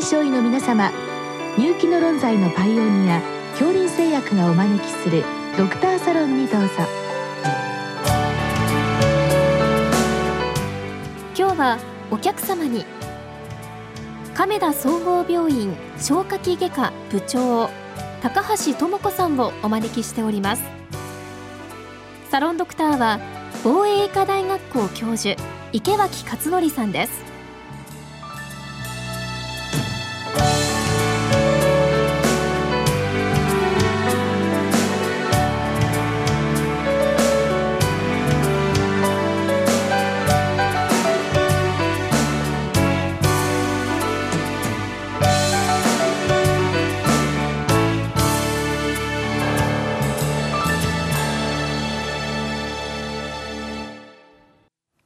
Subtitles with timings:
[0.00, 0.90] 臨床医の皆様
[1.58, 5.22] 入気の論剤のパイオニア恐林製薬がお招きする
[5.58, 6.68] ドクターサロンにどうぞ。
[11.36, 11.78] 今日は
[12.10, 12.86] お客様に
[14.34, 17.68] 亀田総合病院消化器外科部長
[18.22, 20.62] 高橋智子さんをお招きしております。
[22.30, 23.20] サロンドクターは
[23.62, 25.38] 防衛医科大学校教授
[25.74, 27.29] 池脇勝則さんです。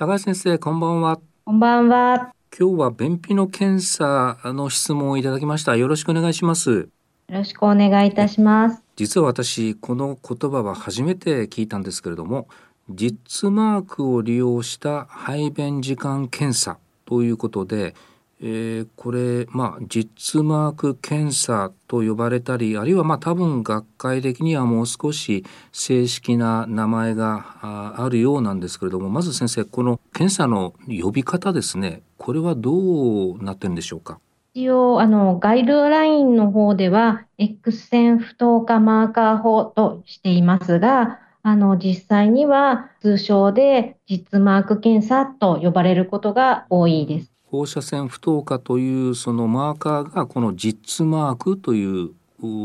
[0.00, 1.20] 高橋先生こんばんは。
[1.44, 2.32] こんばんは。
[2.58, 5.76] 今日は便秘の検査の質問をいただきました。
[5.76, 6.70] よろしくお願いします。
[6.70, 6.88] よ
[7.28, 8.82] ろしくお願いいたします。
[8.96, 12.48] 実は私この言葉は初めて聞いたんですけれども
[12.88, 17.94] 実マークを利用した排便時間検査ということで
[18.42, 27.58] えー、これ、まあ、実マーク検査と呼ばれたりあるいはまあ多分学会的にはもう少し正式な名前が
[28.02, 34.20] あるようなんですけれどもまず先生この検査の呼び方ですねこれはどうなってるんでしょうか？
[34.54, 47.29] 一応あのガイドラインの方では X 線不透過マーカー法としていますがあの実際には通称で実マーク検査と呼ばれることが多いです。
[47.50, 52.10] 放射線不透過というそのマーカーがこの実マークという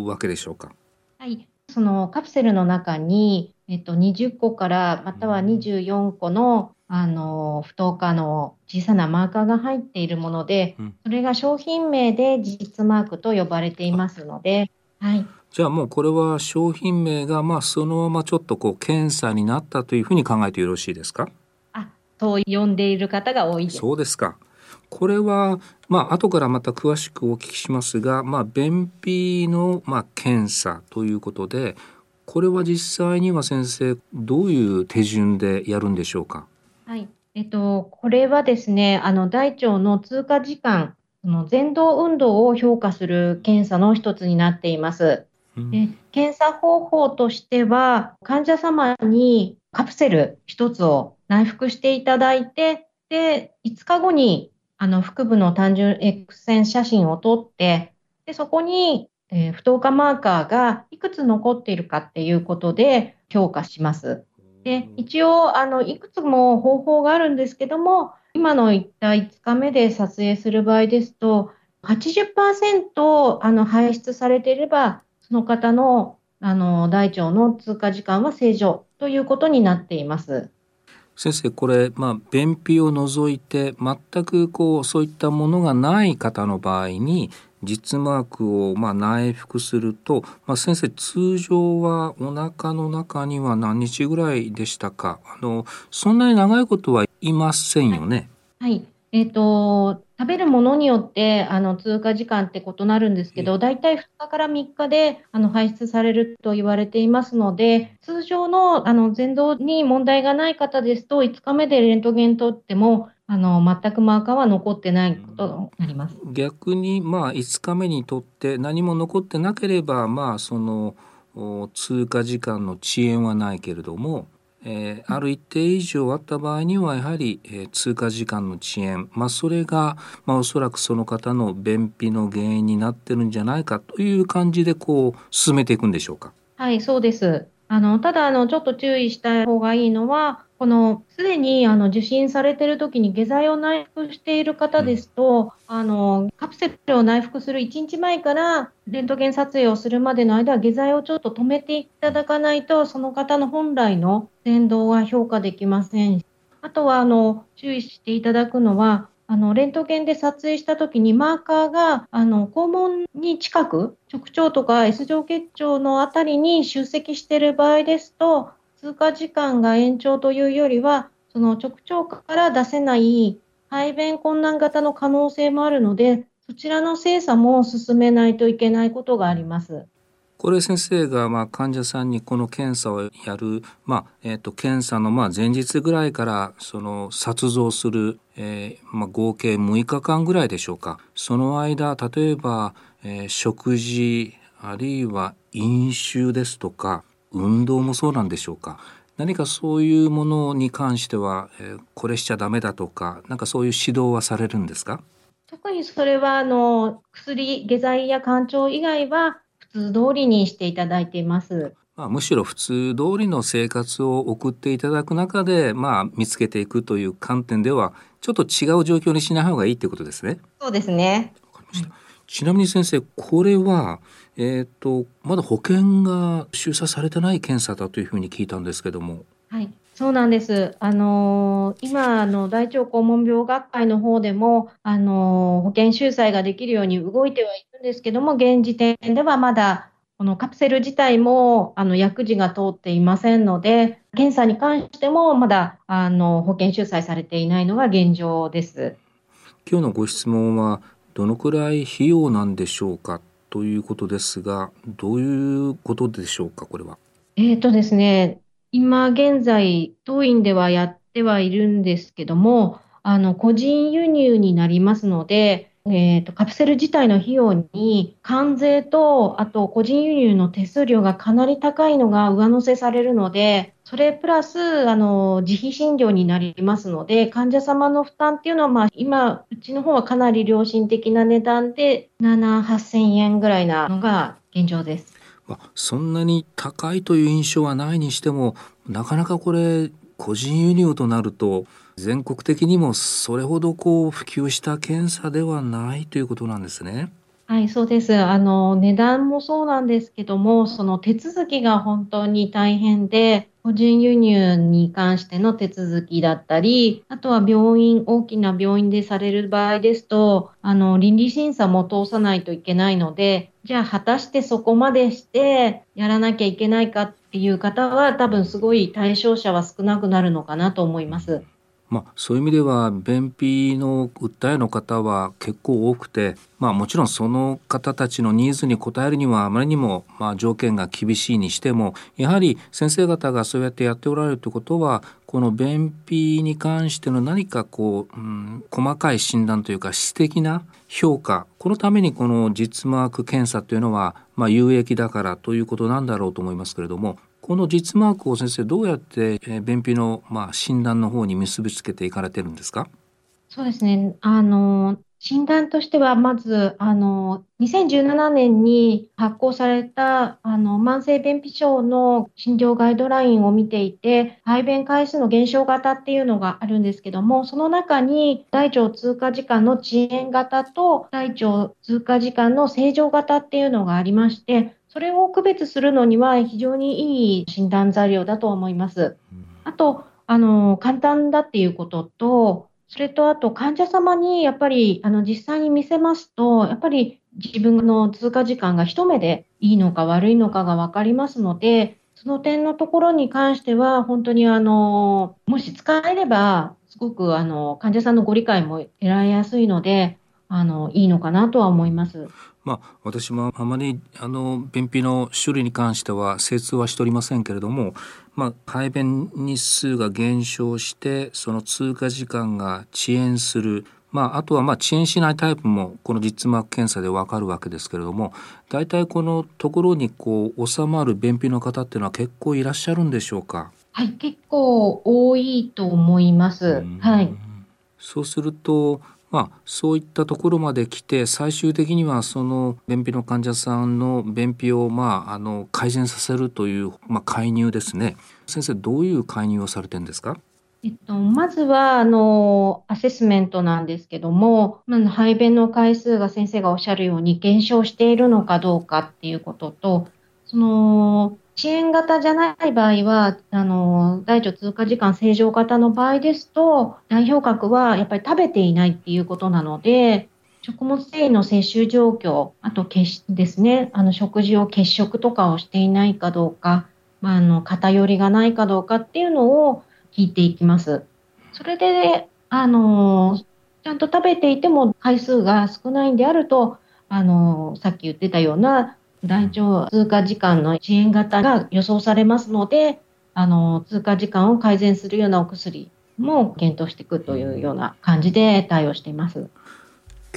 [0.06, 0.72] わけでしょうか。
[1.18, 14.70] はい、そのカプセルの中にえっと20個からまたは24個のあの不透過の小さなマーカーが入っているもので、うん、それが商品名で実マークと呼ばれていますので、
[15.00, 15.26] はい。
[15.50, 21.28] じゃあもうこれは商品名がまあそのままちょっとこう検査になったというふうに考えてよろしいですか？
[21.74, 21.88] あ、
[22.20, 24.38] そう呼んでいる方が多いそうですか。
[24.90, 31.76] これは、まあ後からまた詳しくお聞きしますが、まあ、便秘の、まあ、検査ということで
[32.26, 36.48] これは実際には先生どういう手順でやるんでしょうか？
[36.86, 45.26] はいえっと、これはですねあの大腸の通過時間その前動運動を評価する検査の一つになっています。
[45.58, 57.94] で検査方法としては患者様にカプセル1つを内服していただいてで5日後にあの腹部の単純 X 線写真を撮って、
[58.26, 64.26] でそこに、えー、不透過マーカーがいくつ残っているかっていうことで評価します。
[64.64, 71.52] で一応あの、いくつも方法があるんですけども、今の言った5日目で撮影する場合ですと、
[71.84, 80.52] 80%あの排出されていれば、その方のあの大腸の通過時間は正常ということになっています。
[81.16, 87.30] 先生これ、まあ、便秘を除いて全くこうそういったものがない方の場合に
[87.64, 95.20] 実マークをまあ内服すると、まあ、先生通常はお腹の中には何日ぐらいでしたか？
[95.26, 98.30] あのそんなに長いことはいませんよね。
[98.60, 116.18] はい、はいえっ、ー、と、食べるものによってあの通過時間って異なるんですけど、大体2日から3日であの排出されると言われていますので、通常のあの前動に問題がない方ですと、5日目でレントゲン取っても、あの全くマーカーは残ってないことになります。
[116.34, 120.96] 逆に、まあ、5日目にとって何も残ってなければ、まあ、その
[121.74, 124.28] 通過時間の遅延はないけれども、
[124.66, 129.96] えー、ある一定以上あった場合にはやはり、えー、通過時間の遅延、まあ、それが、
[130.26, 136.34] まあ、おそらくその方の便秘の原因になってるんじゃないかという感じでこう進めていくんでしょうか？
[136.58, 156.24] はいそうですあのただあのちょっと注意した方がいいのはこのすでにあの受診されている時に下剤を内服している方ですと、うん、あのカプセルを内服する1日前からレントゲン撮影をするまでの間は下剤をちょっと止めていただかないとその方の本来の伝導は評価できません。
[156.62, 168.52] あとはあの注意していただくのはあのレントゲンで撮影したときにマーカーがあの肛門に近く直腸とか S 状結腸のあたりに集積している場合ですと
[168.86, 179.88] 通過時間が延長というよりは、その直腸から出せない排便困難型の可能性もあるので、そちらの精査も進めないといけないことがあります。
[180.38, 197.04] これ先生がまあ患者さんにこの検査をやる、まあえー、と検査のまあ前日ぐらいからその撮像する、えーまあ、合計6日間ぐらいでしょうかその間例えば、えー、食事あるいは飲酒ですとか
[197.36, 198.80] 運動もそうなんでしょうか
[199.18, 205.02] 何かそういうものに関しては、えー、これしちゃダメだとかなんかそういう指導はされるんですか？
[205.48, 211.74] 特にそれはあの薬下剤や肝腸以外は普通通りにしていただいています。
[211.96, 220.40] まあ、むしろ普通通りの生活を送っていただく中で、まあ、見つけていくという観点ではちょっと違う状況にしない方がいいということですね。
[220.60, 221.34] そうですね。
[221.54, 222.05] わかりました。
[222.28, 224.00] ちなみに先生これは、
[224.38, 229.24] えーと、まだ保険が収査されてない検査だというふうに聞いたんですけども。
[229.50, 230.76] はい、そうなんです。
[230.80, 248.96] あのー、今の大腸肛門病学会の方でも、あのー、保険収載ができるように動いてはいるんですけども、現時点ではまだこのカプセル自体もあの薬事が通っていませんので、検査に関してもまだあの保険収載されていないのが現状です。
[249.70, 250.82] 今日のご質問は
[251.16, 256.98] どのくらい費用なんでしょうかということですが、どういうことでしょうか、これは？
[257.38, 258.42] えっ、とですね、
[258.74, 285.14] 今現在、当院ではやってはいるんですけども、あの個人輸入になりますので、えーと、カプセル自体の費用に関税と、あと個人輸入の手数料がかなり高いのが上乗せされるので、それプラスあの自費診療になりますので、患者様の負担っていうのは、まあ、今、うちの方はかなり良心的な値段で、7、8000円ぐらいなのが現状です。
[285.48, 288.56] まあ、そんなに高いという印象はないにしても
[288.90, 291.66] なかなかこれ個人輸入となると
[291.98, 297.12] 全国的にもそれほどこう普及した検査ではないということなんですね。
[297.48, 298.16] はい、そうです。
[298.16, 321.44] あの、値段もそうなんですけども、その手続きが本当に大変で、個人輸入に関しての手続きだったり、あとは病院、大きな病院でされる場合ですと、あの、倫理審査も通さないといけないので、じゃあ果たしてそこまでしてやらなきゃいけないかっていう方は、多分すごい対象者は少なくなるのかなと思います。
[321.90, 352.88] まあ、そういう意味では便秘の訴えの方は結構多くて、まあ、もちろんその方たちのニーズに応えるにはあまりにもまあ条件が厳しいにしてもやはり先生方がそうやってやっておられるということはこの便秘に関しての何かこう、うん、細かい診断というか質的な評価このためにこの実マーク検査というのはまあ有益だからということなんだろうと思いますけれどもこの実マークを先生どうやって便秘のまあ診断の方に結びつけていかれてるんですか？
[353.50, 354.16] そうですね。
[354.22, 379.18] あの、診断としては、まず、あの、2017年に発行された、あの、慢性便秘症の診療ガイドラインを見ていて、排便回数の減少型っていうのがあるんですけども、その中に大腸通過時間の遅延型と大腸通過時間の正常型っていうのがありまして、それを区別するのには非常にいい診断材料だと思います。
[379.66, 402.28] あと、あの、簡単だっていうことと、それとあと患者様にやっぱりあの実際に見せますと、やっぱり自分の通過時間が一目でいいのか悪いのかが分かりますので、その点のところに関しては、本当にあの、もし使えれば、すごくあの患者さんのご理解も得られやすいので、あのいいのかなとは思います。
[402.64, 407.94] まあ、私もあまりあの便秘の種類に関しては精通はしておりませんけれども、
[408.36, 418.34] まあ、排便日数が減少してその通過時間が遅延する、まあ、あとはまあ遅延しないタイプもこの実膜検査でわかるわけですけれども
[418.70, 423.72] 大体このところにこう収まる便秘の方っていうのは結構いらっしゃるんでしょうか？
[423.92, 426.84] はい、結構多いと思います。
[427.00, 427.32] はい。
[427.98, 429.02] そうすると、
[429.36, 438.16] まあ、そういったところまで来て最終的にはその便秘の患者さんの便秘を、まあ、あの改善させるという、まあ、介入ですね。
[438.48, 440.38] 先生どういう介入をされてるんですか？
[440.84, 450.08] えっと、まずは、あの、アセスメントなんですけども、まあ、排便の回数が先生がおっしゃるように減少しているのかどうかっていうことと、
[450.46, 460.28] その、遅延型じゃない場合は、あの、大腸通過時間正常型の場合ですと、代表格はやっぱり食べていないっていうことなので、
[460.64, 466.88] 食物繊維の摂取状況、あと血ですね、あの食事を欠食とかをしていないかどうか、
[467.22, 471.04] まあ、あの偏りがないかどうかっていうのを聞いていきます。
[471.54, 473.40] それで、あの、
[473.84, 478.98] ちゃんと食べていても回数が少ないんであると、あの、さっき言ってたような
[479.28, 483.00] 大腸通過時間の遅延型が予想されますので、
[483.34, 489.50] あの、通過時間を改善するようなお薬も検討していくというような感じで対応しています。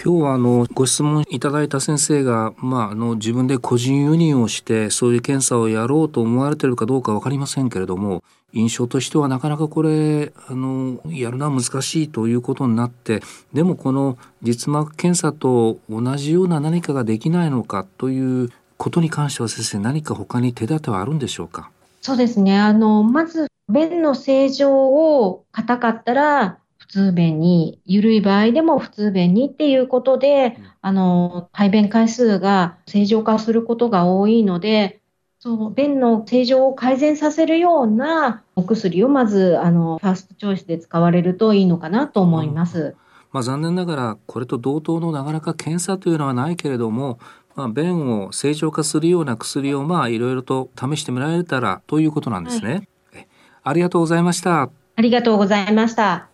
[0.01, 21.71] 今日はあのご質問いただいた先生が、まあ、あの自分で個人輸入をしてそういう検査をやろうと思われているかどうか分かりませんけれども印象としてはなかなかこれあのやるのは難しいということになってでもこの実膜検査と同じような何かができないのかということに関しては先生何か他に手立てはあるんでしょうか？
[22.01, 22.59] そうですね。
[22.59, 35.03] あのまず便の正常を硬かったら普通便に、緩い場合でも普通便にっていうことで、あの、排便回数が正常化することが多いので、
[35.39, 42.79] その便の正常を改善させるようなお薬をまず、あの、ファーストチョイスで使われるといいのかなと思います。
[42.79, 42.95] うん、
[43.33, 47.19] まあ、残念ながら、これと同等のなかなか検査というのはないけれども、
[47.59, 53.29] まあ、便を正常化するような薬をまあいろいろと試してもらえたらということなんですね、はい、
[53.65, 54.71] ありがとうございました。
[54.95, 56.29] ありがとうございました。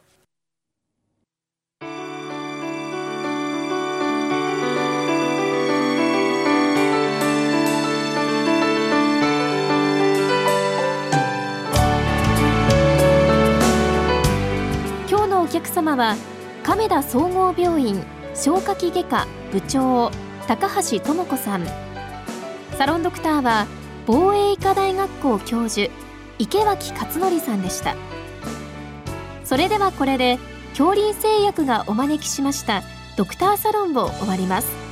[15.50, 16.16] 客様は
[16.64, 18.02] 亀田総合病院
[18.34, 20.10] 消化器外科部長
[20.46, 21.66] 高橋智子さん。
[22.76, 23.66] サロンドクターは
[24.06, 25.90] 防衛医科大学校教授
[26.38, 27.96] 池脇勝則さんでした。
[29.44, 30.38] それではこれで
[30.70, 32.82] 恐林製薬がお招きしました
[33.16, 34.83] ドクターサロンを終わります。